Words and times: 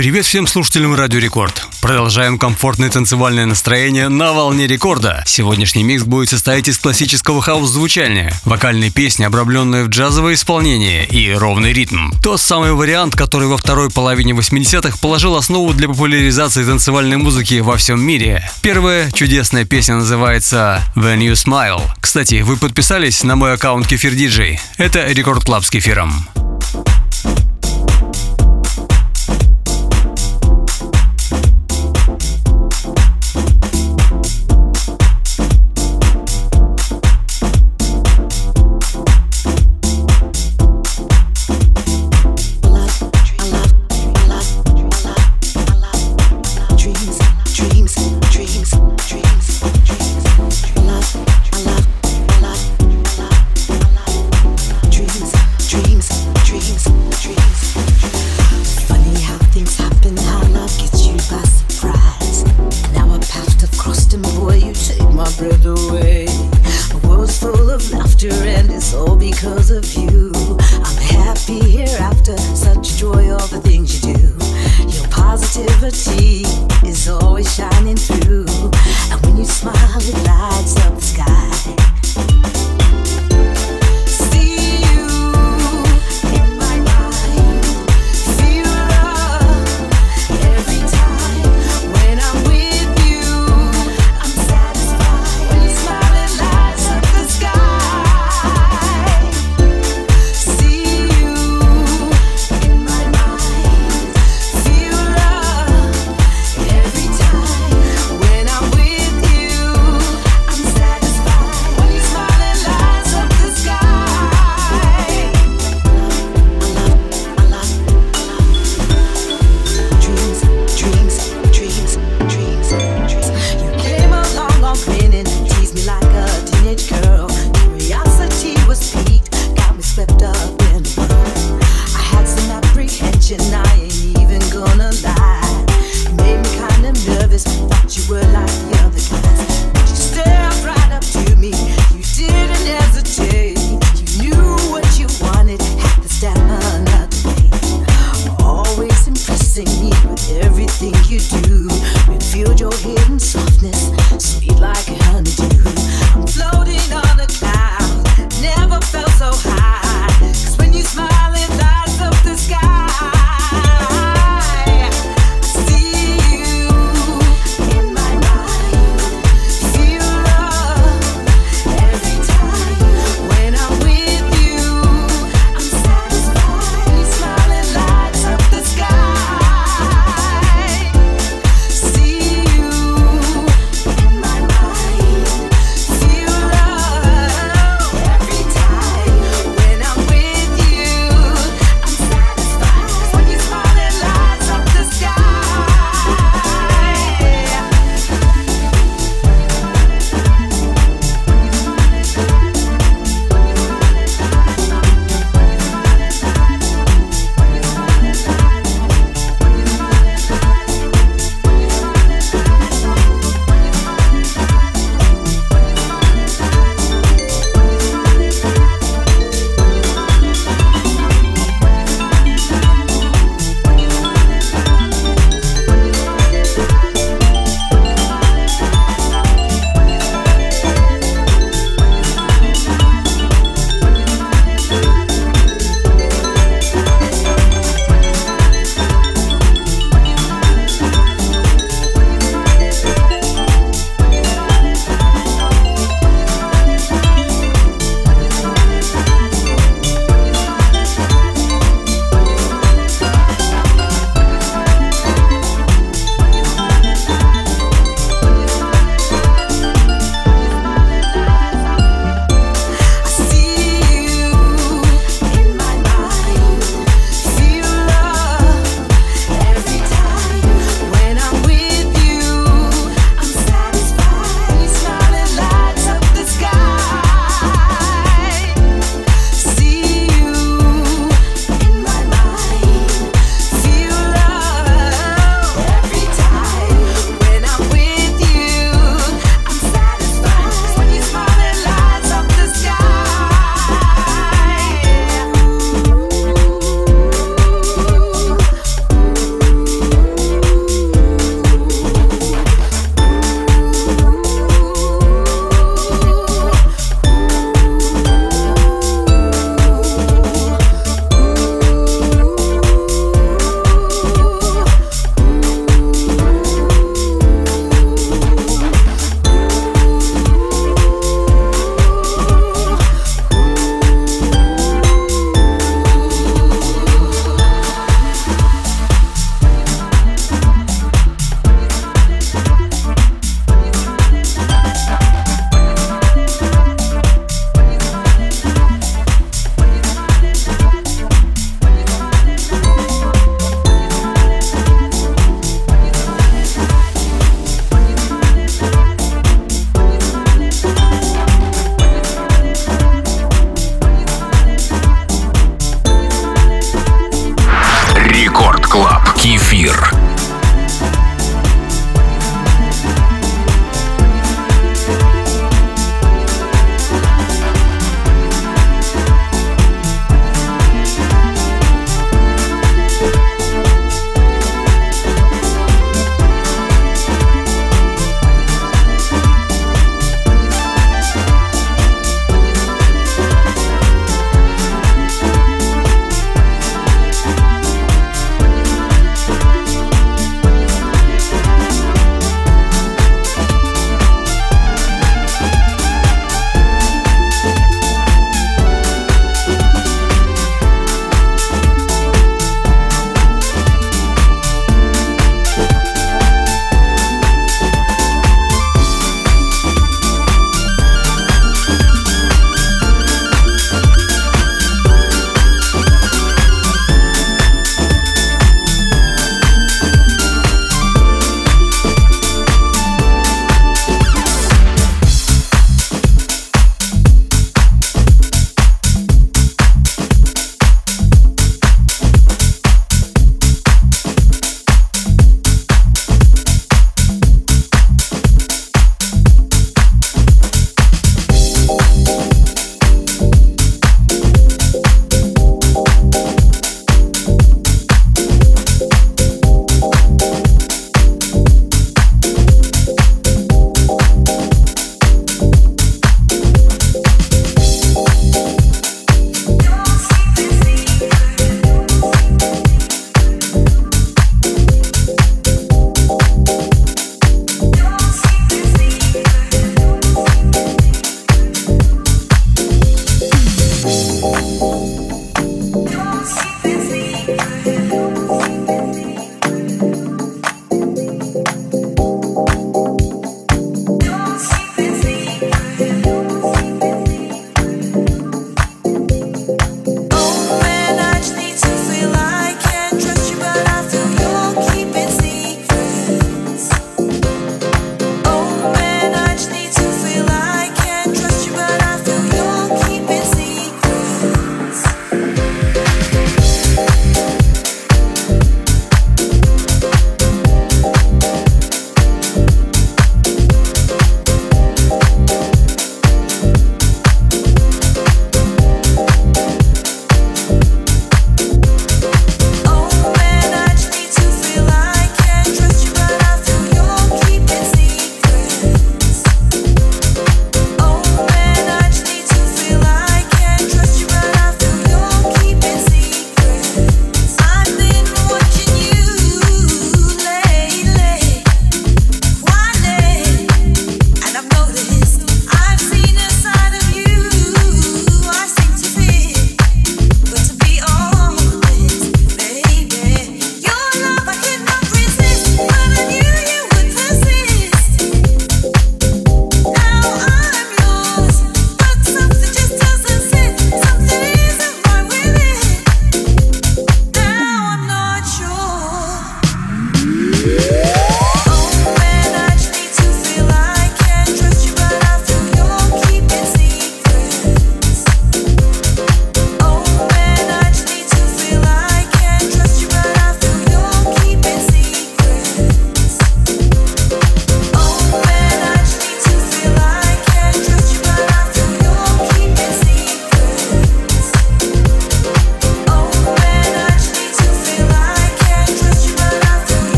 Привет 0.00 0.24
всем 0.24 0.46
слушателям 0.46 0.94
Радио 0.94 1.18
Рекорд. 1.18 1.66
Продолжаем 1.82 2.38
комфортное 2.38 2.88
танцевальное 2.88 3.44
настроение 3.44 4.08
на 4.08 4.32
волне 4.32 4.66
рекорда. 4.66 5.22
Сегодняшний 5.26 5.82
микс 5.82 6.04
будет 6.04 6.30
состоять 6.30 6.68
из 6.68 6.78
классического 6.78 7.42
хаус-звучания, 7.42 8.32
вокальной 8.46 8.90
песни, 8.90 9.24
обрамленной 9.24 9.84
в 9.84 9.88
джазовое 9.88 10.36
исполнение 10.36 11.04
и 11.04 11.30
ровный 11.34 11.74
ритм. 11.74 12.12
Тот 12.22 12.40
самый 12.40 12.72
вариант, 12.72 13.14
который 13.14 13.46
во 13.46 13.58
второй 13.58 13.90
половине 13.90 14.32
80-х 14.32 14.96
положил 15.02 15.36
основу 15.36 15.74
для 15.74 15.86
популяризации 15.86 16.64
танцевальной 16.64 17.18
музыки 17.18 17.60
во 17.60 17.76
всем 17.76 18.00
мире. 18.00 18.50
Первая 18.62 19.10
чудесная 19.12 19.66
песня 19.66 19.96
называется 19.96 20.80
When 20.96 21.18
You 21.18 21.32
Smile. 21.32 21.82
Кстати, 22.00 22.40
вы 22.40 22.56
подписались 22.56 23.22
на 23.22 23.36
мой 23.36 23.52
аккаунт 23.52 23.86
Кефир 23.86 24.14
Диджей. 24.14 24.60
Это 24.78 25.12
Record 25.12 25.44
Club 25.44 25.62
с 25.62 25.68
кефиром. 25.68 26.26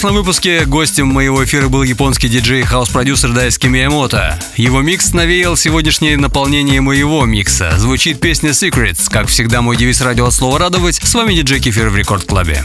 Прошлом 0.00 0.14
выпуске 0.14 0.64
гостем 0.64 1.08
моего 1.08 1.44
эфира 1.44 1.68
был 1.68 1.82
японский 1.82 2.28
диджей 2.28 2.60
и 2.60 2.62
хаус-продюсер 2.62 3.32
Дайсуке 3.32 3.66
Миямото. 3.66 4.38
Его 4.54 4.80
микс 4.80 5.12
навеял 5.12 5.56
сегодняшнее 5.56 6.16
наполнение 6.16 6.80
моего 6.80 7.24
микса. 7.24 7.72
Звучит 7.78 8.20
песня 8.20 8.50
Secrets. 8.50 9.10
Как 9.10 9.26
всегда, 9.26 9.60
мой 9.60 9.76
девиз 9.76 10.00
радио 10.00 10.26
от 10.26 10.34
слова 10.34 10.56
радовать. 10.60 11.00
С 11.02 11.12
вами 11.16 11.34
диджей 11.34 11.58
Кефир 11.58 11.88
в 11.88 11.96
Record 11.96 12.22
Club 12.22 12.50
е. 12.50 12.64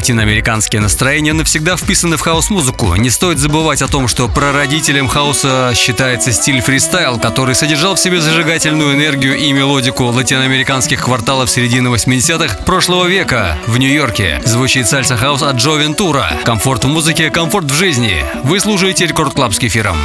Латиноамериканские 0.00 0.80
настроения 0.80 1.34
навсегда 1.34 1.76
вписаны 1.76 2.16
в 2.16 2.22
хаус-музыку. 2.22 2.94
Не 2.94 3.10
стоит 3.10 3.36
забывать 3.36 3.82
о 3.82 3.86
том, 3.86 4.08
что 4.08 4.28
прародителем 4.28 5.08
хауса 5.08 5.72
считается 5.74 6.32
стиль 6.32 6.62
фристайл, 6.62 7.18
который 7.18 7.54
содержал 7.54 7.96
в 7.96 8.00
себе 8.00 8.18
зажигательную 8.22 8.94
энергию 8.94 9.36
и 9.36 9.52
мелодику 9.52 10.04
латиноамериканских 10.04 11.04
кварталов 11.04 11.50
середины 11.50 11.88
80-х 11.88 12.64
прошлого 12.64 13.08
века 13.08 13.58
в 13.66 13.76
Нью-Йорке. 13.76 14.40
Звучит 14.42 14.88
сальса-хаус 14.88 15.42
от 15.42 15.56
Джо 15.56 15.76
Вентура. 15.76 16.32
Комфорт 16.44 16.84
в 16.84 16.88
музыке, 16.88 17.28
комфорт 17.28 17.70
в 17.70 17.74
жизни. 17.74 18.24
Вы 18.42 18.58
слушаете 18.58 19.04
Record 19.04 19.34
Club 19.34 19.52
с 19.52 19.58
кефиром. 19.58 19.98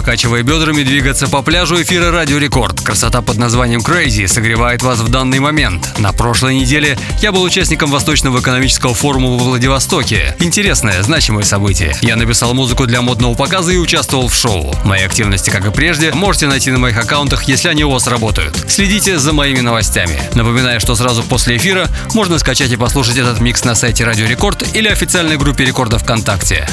Покачивая 0.00 0.42
бедрами, 0.42 0.82
двигаться 0.82 1.28
по 1.28 1.42
пляжу 1.42 1.82
эфира 1.82 2.10
Радио 2.10 2.38
Рекорд. 2.38 2.80
Красота 2.80 3.20
под 3.20 3.36
названием 3.36 3.80
Crazy 3.80 4.26
согревает 4.26 4.82
вас 4.82 4.98
в 5.00 5.10
данный 5.10 5.40
момент. 5.40 5.98
На 5.98 6.14
прошлой 6.14 6.54
неделе 6.54 6.98
я 7.20 7.32
был 7.32 7.42
участником 7.42 7.90
Восточного 7.90 8.40
экономического 8.40 8.94
форума 8.94 9.28
во 9.28 9.36
Владивостоке. 9.36 10.34
Интересное, 10.40 11.02
значимое 11.02 11.44
событие. 11.44 11.94
Я 12.00 12.16
написал 12.16 12.54
музыку 12.54 12.86
для 12.86 13.02
модного 13.02 13.34
показа 13.34 13.72
и 13.72 13.76
участвовал 13.76 14.28
в 14.28 14.34
шоу. 14.34 14.74
Мои 14.86 15.02
активности, 15.02 15.50
как 15.50 15.66
и 15.66 15.70
прежде, 15.70 16.12
можете 16.12 16.46
найти 16.46 16.70
на 16.70 16.78
моих 16.78 16.96
аккаунтах, 16.96 17.42
если 17.42 17.68
они 17.68 17.84
у 17.84 17.90
вас 17.90 18.06
работают. 18.06 18.56
Следите 18.68 19.18
за 19.18 19.34
моими 19.34 19.60
новостями. 19.60 20.18
Напоминаю, 20.34 20.80
что 20.80 20.94
сразу 20.94 21.22
после 21.24 21.58
эфира 21.58 21.90
можно 22.14 22.38
скачать 22.38 22.72
и 22.72 22.76
послушать 22.76 23.18
этот 23.18 23.38
микс 23.40 23.64
на 23.64 23.74
сайте 23.74 24.04
Радио 24.04 24.26
Рекорд 24.26 24.64
или 24.74 24.88
официальной 24.88 25.36
группе 25.36 25.66
Рекорда 25.66 25.98
ВКонтакте. 25.98 26.66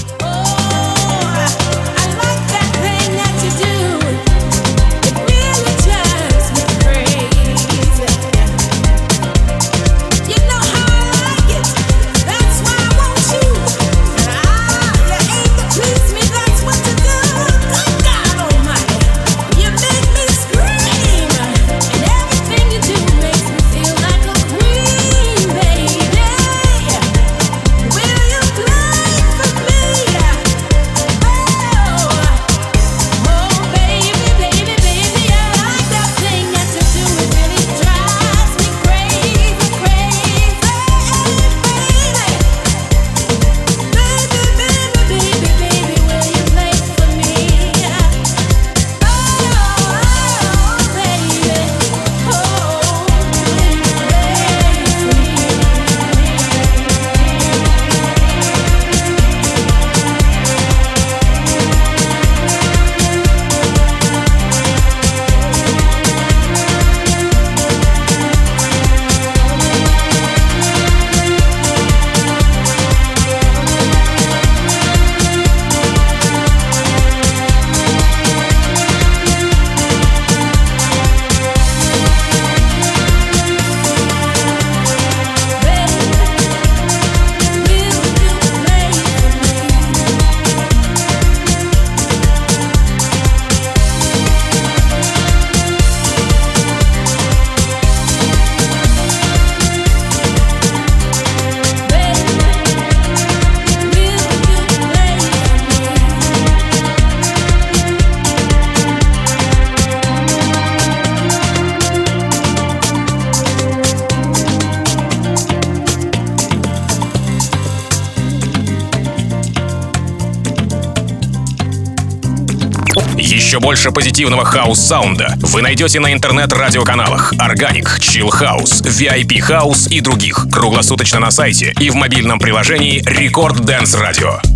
Больше 123.87 123.91
позитивного 123.91 124.45
хаус-саунда 124.45 125.35
вы 125.41 125.61
найдете 125.61 125.99
на 125.99 126.13
интернет-радиоканалах 126.13 127.33
Organic, 127.33 127.99
Chill 127.99 128.29
House, 128.29 128.83
VIP 128.83 129.39
House 129.39 129.89
и 129.89 130.01
других. 130.01 130.47
Круглосуточно 130.51 131.19
на 131.19 131.31
сайте 131.31 131.73
и 131.79 131.89
в 131.89 131.95
мобильном 131.95 132.39
приложении 132.39 133.01
Record 133.03 133.59
Dance 133.59 133.97
Radio. 133.99 134.46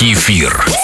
Кефир. 0.00 0.79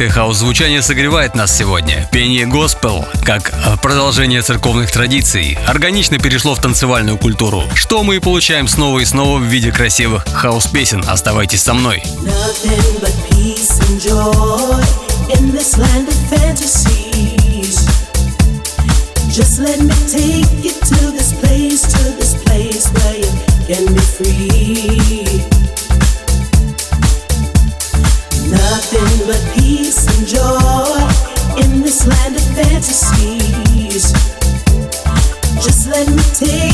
Классическое 0.00 0.24
хаос-звучание 0.24 0.80
согревает 0.80 1.34
нас 1.34 1.54
сегодня. 1.54 2.08
Пение 2.10 2.46
госпел, 2.46 3.04
как 3.22 3.52
э, 3.52 3.76
продолжение 3.82 4.40
церковных 4.40 4.90
традиций, 4.90 5.58
органично 5.66 6.18
перешло 6.18 6.54
в 6.54 6.58
танцевальную 6.58 7.18
культуру, 7.18 7.64
что 7.74 8.02
мы 8.02 8.16
и 8.16 8.18
получаем 8.18 8.66
снова 8.66 9.00
и 9.00 9.04
снова 9.04 9.38
в 9.38 9.42
виде 9.42 9.70
красивых 9.70 10.24
хаос-песен. 10.32 11.04
Оставайтесь 11.06 11.60
со 11.60 11.74
мной. 11.74 12.02
Can 23.68 23.86
be 23.94 24.00
free. 24.00 25.49
But 28.92 29.40
peace 29.54 30.04
and 30.18 30.26
joy 30.26 31.62
in 31.62 31.80
this 31.80 32.08
land 32.08 32.34
of 32.34 32.42
fantasies. 32.56 34.10
Just 35.62 35.86
let 35.86 36.08
me 36.08 36.22
take 36.34 36.69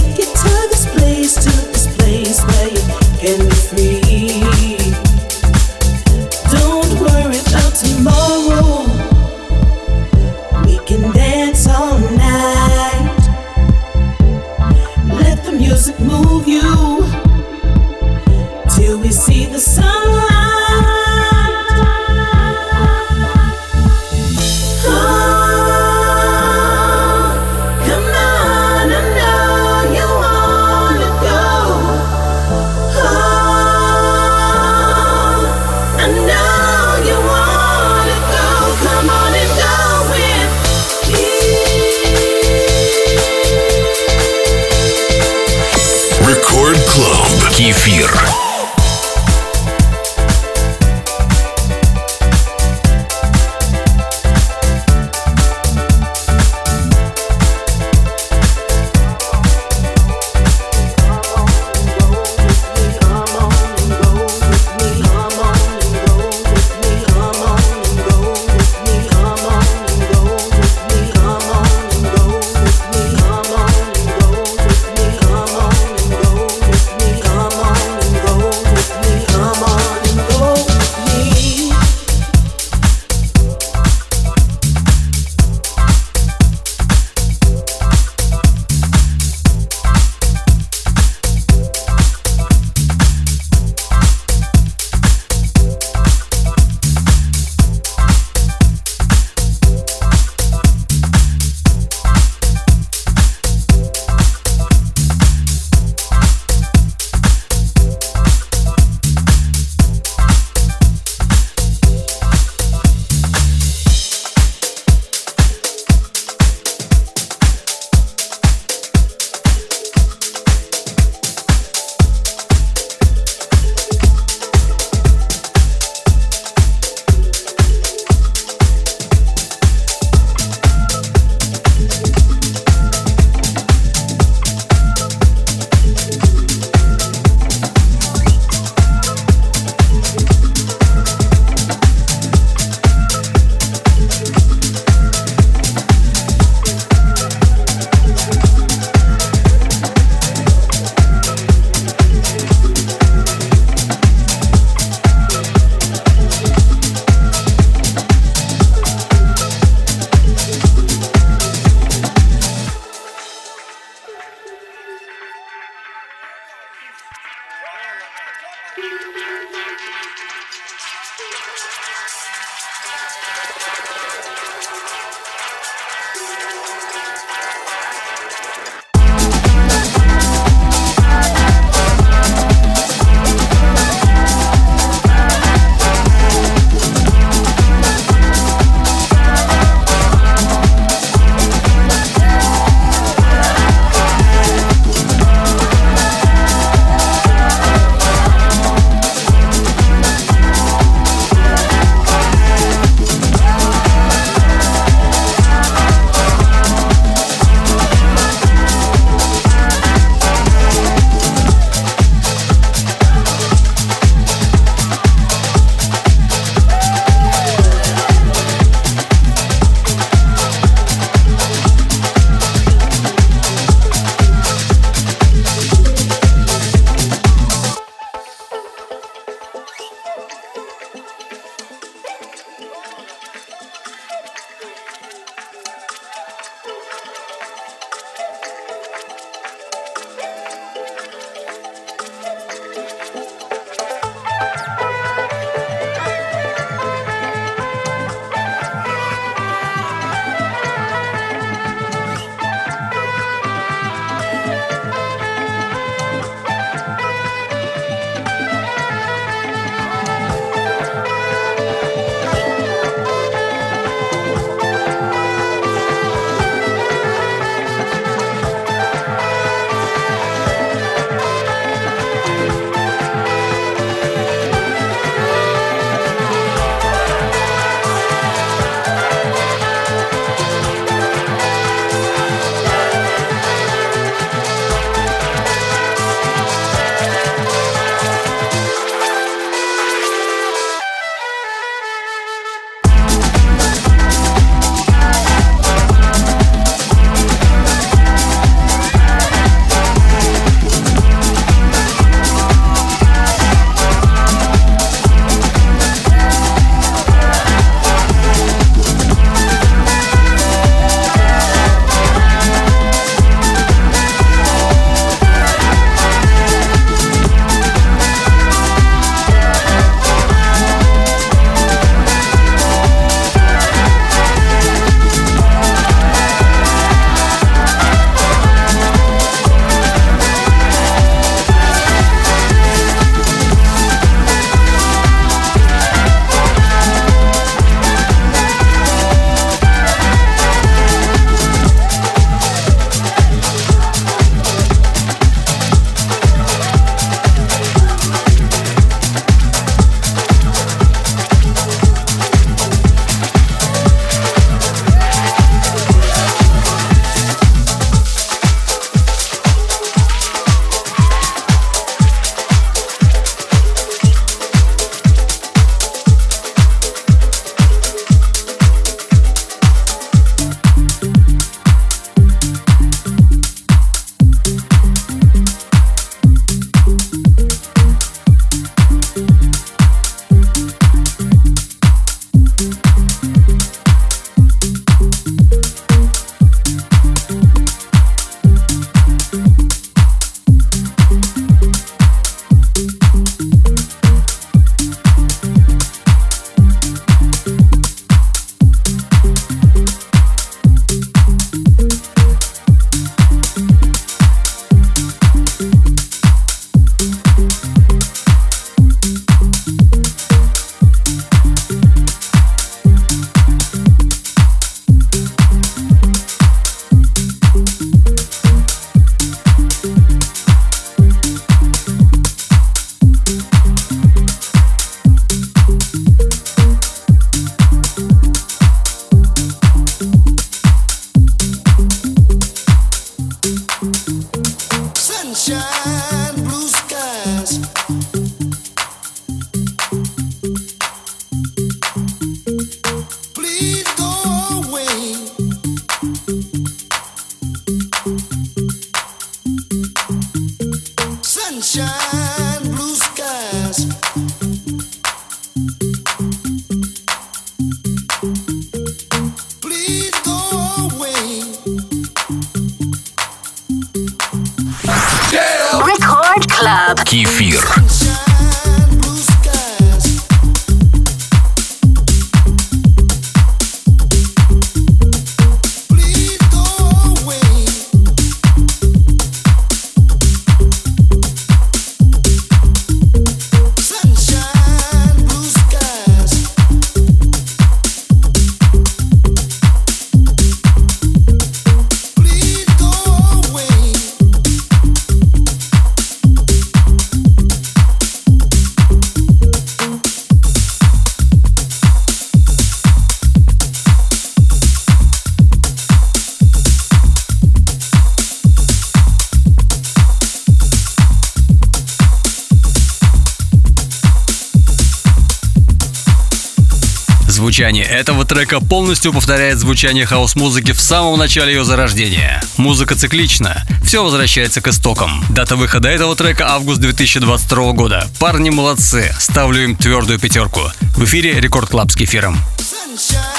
Звучание 517.67 517.99
этого 517.99 518.25
трека 518.25 518.61
полностью 518.61 519.13
повторяет 519.13 519.59
звучание 519.59 520.07
хаус-музыки 520.07 520.71
в 520.71 520.81
самом 520.81 521.19
начале 521.19 521.53
ее 521.53 521.65
зарождения. 521.65 522.41
Музыка 522.59 522.95
циклична, 522.95 523.67
все 523.85 524.05
возвращается 524.05 524.61
к 524.61 524.69
истокам. 524.69 525.25
Дата 525.31 525.57
выхода 525.57 525.89
этого 525.89 526.15
трека 526.15 526.47
август 526.49 526.81
2022 526.81 527.73
года. 527.73 528.09
Парни 528.21 528.51
молодцы, 528.51 529.13
ставлю 529.19 529.65
им 529.65 529.75
твердую 529.75 530.21
пятерку. 530.21 530.61
В 530.97 531.03
эфире 531.07 531.41
Record 531.41 531.69
Club 531.69 531.91
с 531.91 531.97
кефиром. 531.97 532.39
Sunshine. 532.57 533.36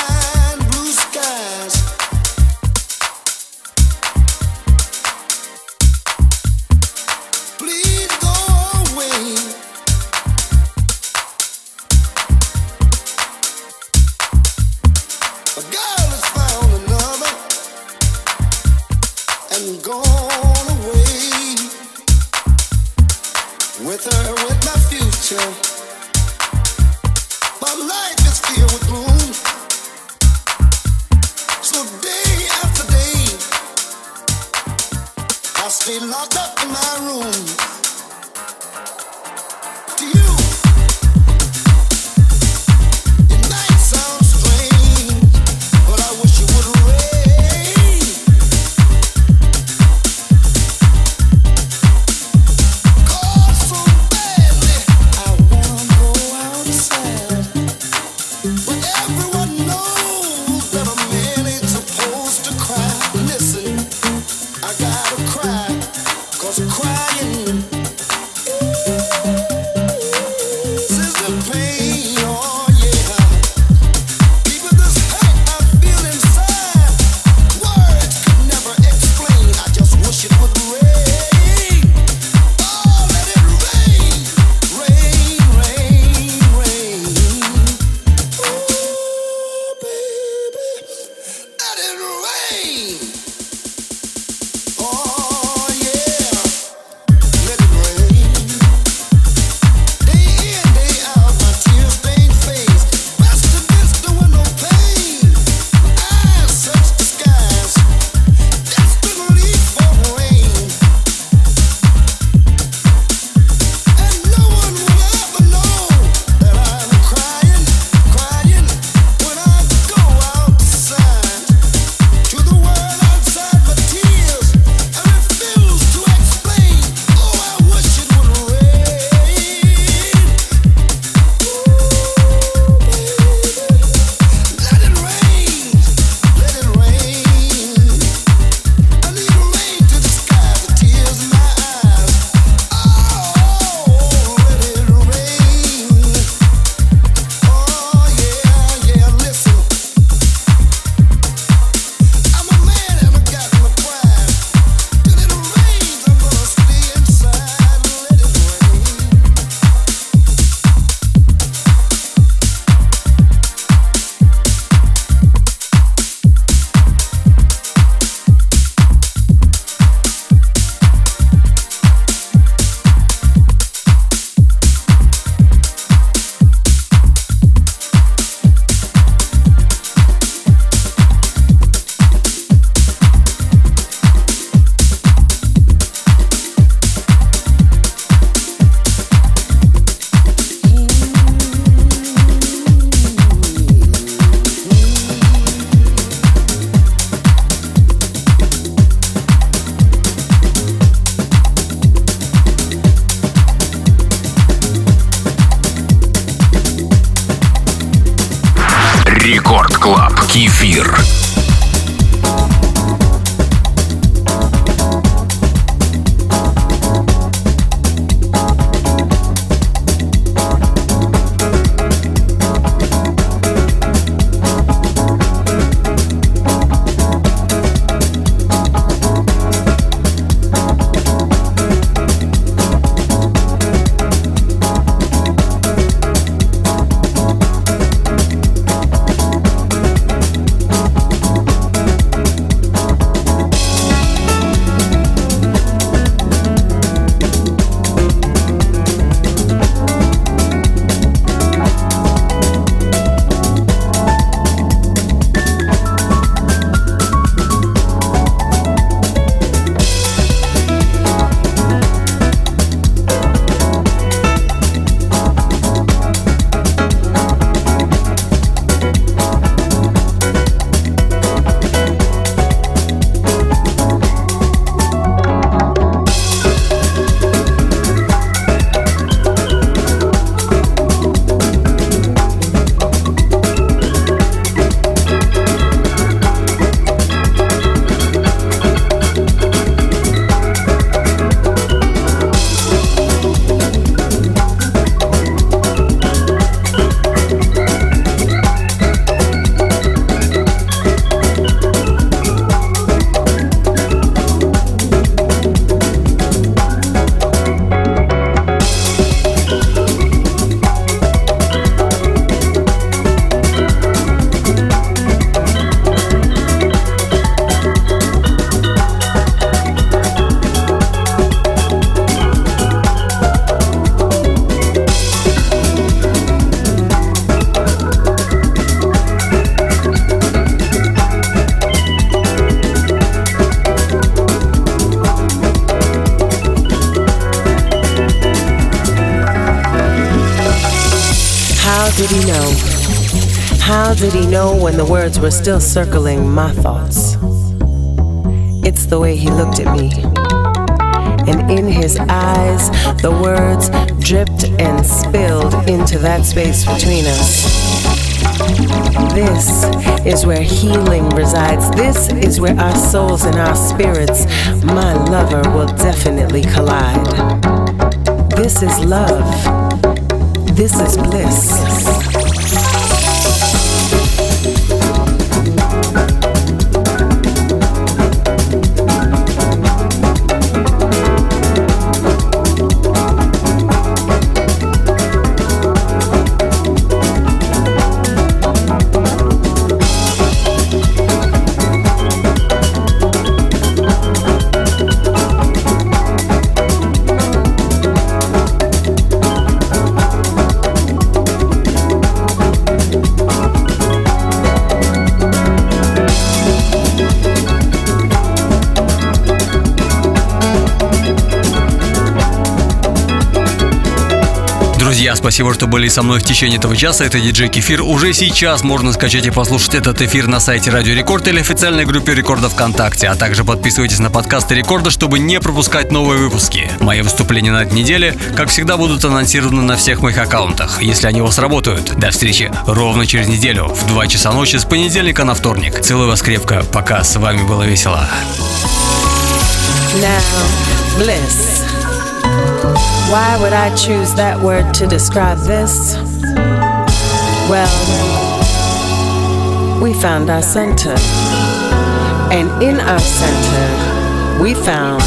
Words 345.08 345.20
were 345.22 345.32
still 345.32 345.62
circling 345.62 346.30
my 346.30 346.52
thoughts. 346.52 347.16
It's 348.68 348.86
the 348.88 349.00
way 349.00 349.16
he 349.16 349.30
looked 349.30 349.62
at 349.62 349.72
me. 349.78 349.90
And 351.32 351.50
in 351.50 351.66
his 351.66 351.96
eyes, 352.10 352.70
the 353.02 353.12
words 353.12 353.70
dripped 354.06 354.44
and 354.60 354.86
spilled 354.86 355.54
into 355.70 355.98
that 356.00 356.26
space 356.26 356.66
between 356.66 357.06
us. 357.06 357.46
This 359.14 359.64
is 360.06 360.26
where 360.26 360.42
healing 360.42 361.08
resides. 361.12 361.72
This 361.72 362.10
is 362.12 362.42
where 362.42 362.60
our 362.60 362.76
souls 362.76 363.24
and 363.24 363.36
our 363.38 363.56
spirits, 363.56 364.26
my 364.66 364.94
lover, 365.06 365.50
will 365.52 365.74
definitely 365.78 366.42
collide. 366.42 367.08
This 368.32 368.62
is 368.62 368.78
love. 368.84 369.24
This 370.58 370.78
is 370.82 370.98
bliss. 370.98 371.67
Спасибо, 415.18 415.52
что 415.52 415.66
были 415.66 415.88
со 415.90 416.04
мной 416.04 416.20
в 416.20 416.24
течение 416.24 416.60
этого 416.60 416.78
часа. 416.78 417.04
Это 417.04 417.20
диджей 417.20 417.50
Кефир. 417.50 417.82
Уже 417.82 418.14
сейчас 418.14 418.64
можно 418.64 418.94
скачать 418.94 419.26
и 419.26 419.32
послушать 419.32 419.74
этот 419.74 420.00
эфир 420.00 420.28
на 420.28 420.40
сайте 420.40 420.70
Радио 420.70 420.94
Рекорд 420.94 421.28
или 421.28 421.40
официальной 421.40 421.86
группе 421.86 422.14
Рекорда 422.14 422.50
ВКонтакте. 422.50 423.08
А 423.08 423.16
также 423.16 423.44
подписывайтесь 423.44 423.98
на 423.98 424.12
подкасты 424.12 424.54
Рекорда, 424.54 424.92
чтобы 424.92 425.18
не 425.18 425.40
пропускать 425.40 425.92
новые 425.92 426.20
выпуски. 426.20 426.70
Мои 426.80 427.02
выступления 427.02 427.52
на 427.52 427.64
этой 427.64 427.74
неделе, 427.74 428.16
как 428.36 428.50
всегда, 428.50 428.78
будут 428.78 429.04
анонсированы 429.06 429.64
на 429.64 429.76
всех 429.76 430.02
моих 430.02 430.20
аккаунтах, 430.20 430.84
если 430.84 431.08
они 431.08 431.22
у 431.22 431.26
вас 431.26 431.40
работают. 431.40 431.96
До 431.98 432.12
встречи 432.12 432.52
ровно 432.68 433.08
через 433.08 433.28
неделю 433.28 433.66
в 433.70 433.88
2 433.88 434.08
часа 434.08 434.32
ночи 434.32 434.58
с 434.58 434.66
понедельника 434.66 435.24
на 435.24 435.34
вторник. 435.34 435.82
Целую 435.82 436.10
вас 436.10 436.22
крепко. 436.22 436.64
Пока. 436.72 437.04
С 437.04 437.16
вами 437.16 437.42
было 437.42 437.64
весело. 437.64 438.08
Now, 439.96 440.22
bliss. 441.00 441.64
Why 443.12 443.38
would 443.40 443.54
I 443.54 443.74
choose 443.76 444.14
that 444.16 444.40
word 444.42 444.74
to 444.76 444.88
describe 444.88 445.38
this? 445.40 445.96
Well, 447.50 447.72
we 449.82 449.94
found 449.94 450.30
our 450.30 450.42
center. 450.42 450.96
And 452.30 452.50
in 452.62 452.80
our 452.80 453.00
center, 453.00 454.44
we 454.44 454.54
found 454.54 455.02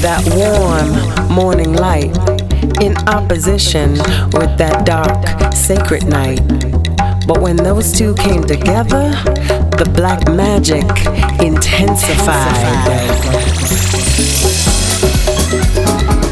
that 0.00 0.22
warm 0.36 0.88
morning 1.28 1.72
light 1.74 2.16
in 2.80 2.96
opposition 3.08 3.92
with 4.32 4.56
that 4.58 4.86
dark, 4.86 5.52
sacred 5.52 6.06
night. 6.06 6.40
But 7.26 7.40
when 7.40 7.56
those 7.56 7.92
two 7.92 8.14
came 8.14 8.44
together, 8.44 9.10
the 9.76 9.90
black 9.94 10.28
magic 10.28 10.84
intensified. 11.42 12.86
we'll 15.86 16.25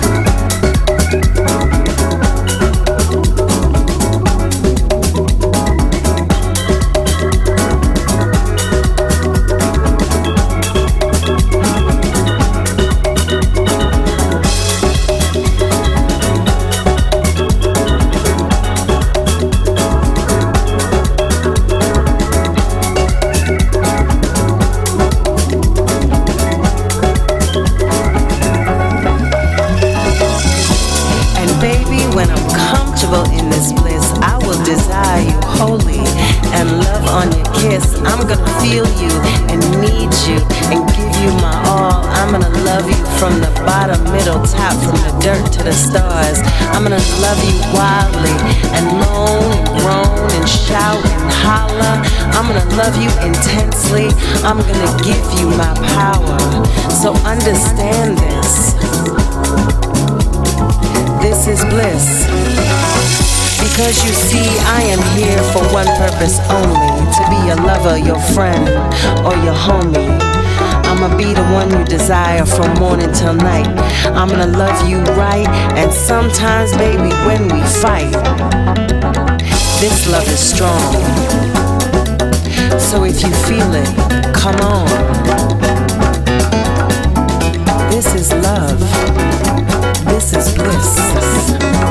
love 52.76 52.96
you 53.00 53.10
intensely. 53.22 54.08
I'm 54.42 54.58
gonna 54.58 55.02
give 55.02 55.24
you 55.38 55.48
my 55.56 55.74
power. 55.94 56.38
So 56.90 57.14
understand 57.24 58.18
this. 58.18 58.74
This 61.22 61.46
is 61.46 61.64
bliss. 61.66 62.26
Because 63.62 64.04
you 64.04 64.12
see, 64.12 64.48
I 64.66 64.82
am 64.90 65.02
here 65.16 65.42
for 65.52 65.62
one 65.72 65.86
purpose 65.98 66.38
only 66.50 66.94
to 67.14 67.22
be 67.30 67.38
your 67.46 67.56
lover, 67.56 67.96
your 67.98 68.20
friend, 68.34 68.68
or 69.24 69.34
your 69.44 69.54
homie. 69.54 70.18
I'ma 70.86 71.16
be 71.16 71.32
the 71.32 71.44
one 71.54 71.70
you 71.70 71.84
desire 71.84 72.44
from 72.44 72.74
morning 72.74 73.12
till 73.12 73.34
night. 73.34 73.66
I'm 74.06 74.28
gonna 74.28 74.46
love 74.46 74.88
you 74.88 74.98
right, 75.14 75.48
and 75.76 75.92
sometimes, 75.92 76.76
baby, 76.76 77.10
when 77.26 77.44
we 77.48 77.60
fight, 77.82 78.12
this 79.80 80.06
love 80.08 80.28
is 80.28 80.40
strong. 80.40 81.63
So 82.78 83.04
if 83.04 83.22
you 83.22 83.30
feel 83.46 83.74
it, 83.74 83.88
come 84.34 84.56
on. 84.60 84.88
This 87.90 88.14
is 88.14 88.32
love. 88.32 88.80
This 90.06 90.32
is 90.32 90.54
bliss. 90.54 91.84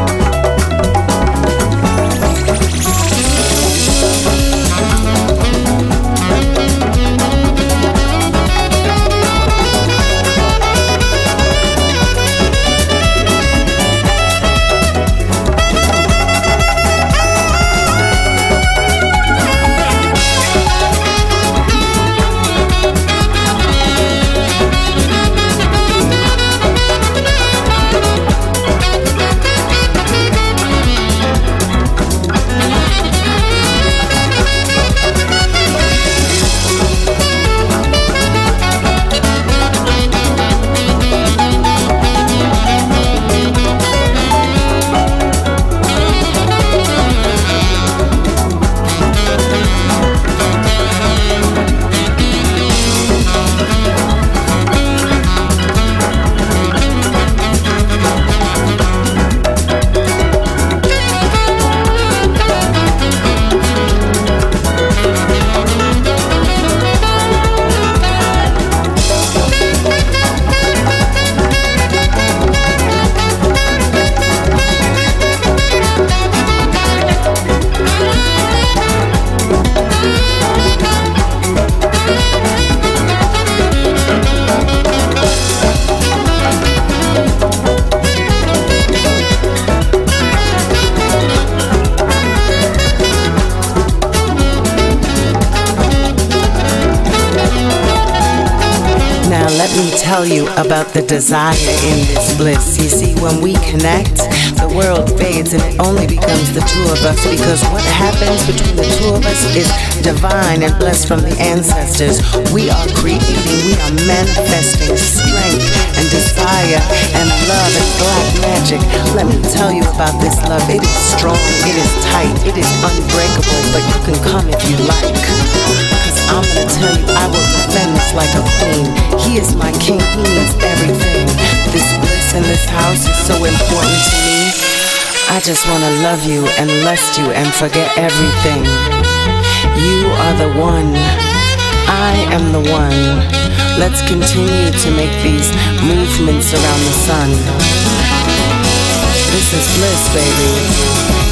About 100.57 100.93
the 100.93 101.01
desire 101.01 101.57
in 101.81 101.97
this 102.13 102.37
bliss. 102.37 102.77
You 102.77 102.89
see, 102.89 103.13
when 103.21 103.41
we 103.41 103.53
connect, 103.69 104.21
the 104.61 104.69
world 104.69 105.09
fades 105.17 105.53
and 105.53 105.63
it 105.63 105.79
only 105.79 106.05
becomes 106.05 106.53
the 106.53 106.61
two 106.69 106.85
of 106.93 107.01
us 107.01 107.17
because 107.25 107.61
what 107.73 107.83
happens 107.89 108.45
between 108.45 108.75
the 108.77 108.87
two 108.97 109.09
of 109.17 109.25
us 109.25 109.41
is 109.55 109.67
divine 110.05 110.61
and 110.61 110.73
blessed 110.77 111.07
from 111.07 111.21
the 111.21 111.33
ancestors. 111.41 112.21
We 112.53 112.69
are 112.69 112.87
creating, 112.93 113.39
we 113.65 113.73
are 113.81 113.93
manifesting 114.05 114.97
strength 114.97 115.65
and 115.97 116.05
desire 116.13 116.81
and 117.17 117.27
love 117.49 117.73
and 117.73 117.89
black 117.97 118.27
magic. 118.45 118.81
Let 119.17 119.25
me 119.25 119.37
tell 119.53 119.73
you 119.73 119.83
about 119.95 120.17
this 120.21 120.37
love. 120.45 120.65
It 120.69 120.83
is 120.83 120.97
strong, 121.17 121.39
it 121.65 121.75
is 121.77 121.91
tight, 122.13 122.35
it 122.45 122.57
is 122.57 122.69
unbreakable, 122.85 123.63
but 123.73 123.83
you 123.85 123.97
can 124.05 124.17
come 124.21 124.45
if 124.49 124.61
you 124.69 124.77
like. 124.85 125.92
I'm 126.33 126.41
gonna 126.41 126.65
tell 126.65 126.89
you, 126.97 127.05
I 127.13 127.29
will 127.29 127.45
defend 127.61 127.93
this 127.93 128.09
like 128.17 128.33
a 128.33 128.41
queen. 128.57 128.89
He 129.21 129.37
is 129.37 129.53
my 129.53 129.69
king, 129.77 130.01
he 130.01 130.21
means 130.25 130.57
everything. 130.65 131.29
This 131.69 131.85
bliss 132.01 132.33
in 132.33 132.41
this 132.49 132.65
house 132.65 133.05
is 133.05 133.19
so 133.29 133.37
important 133.37 134.01
to 134.09 134.17
me. 134.25 134.49
I 135.29 135.37
just 135.45 135.61
wanna 135.69 135.93
love 136.01 136.25
you 136.25 136.49
and 136.57 136.69
lust 136.83 137.19
you 137.19 137.29
and 137.37 137.45
forget 137.53 137.85
everything. 138.01 138.65
You 139.77 140.09
are 140.25 140.35
the 140.41 140.49
one. 140.57 140.97
I 141.85 142.25
am 142.33 142.51
the 142.51 142.65
one. 142.65 143.29
Let's 143.77 144.01
continue 144.01 144.73
to 144.73 144.89
make 144.97 145.13
these 145.21 145.53
movements 145.85 146.49
around 146.53 146.81
the 146.81 146.95
sun. 147.05 147.29
This 149.29 149.53
is 149.53 149.65
bliss, 149.77 150.01
baby. 150.17 151.22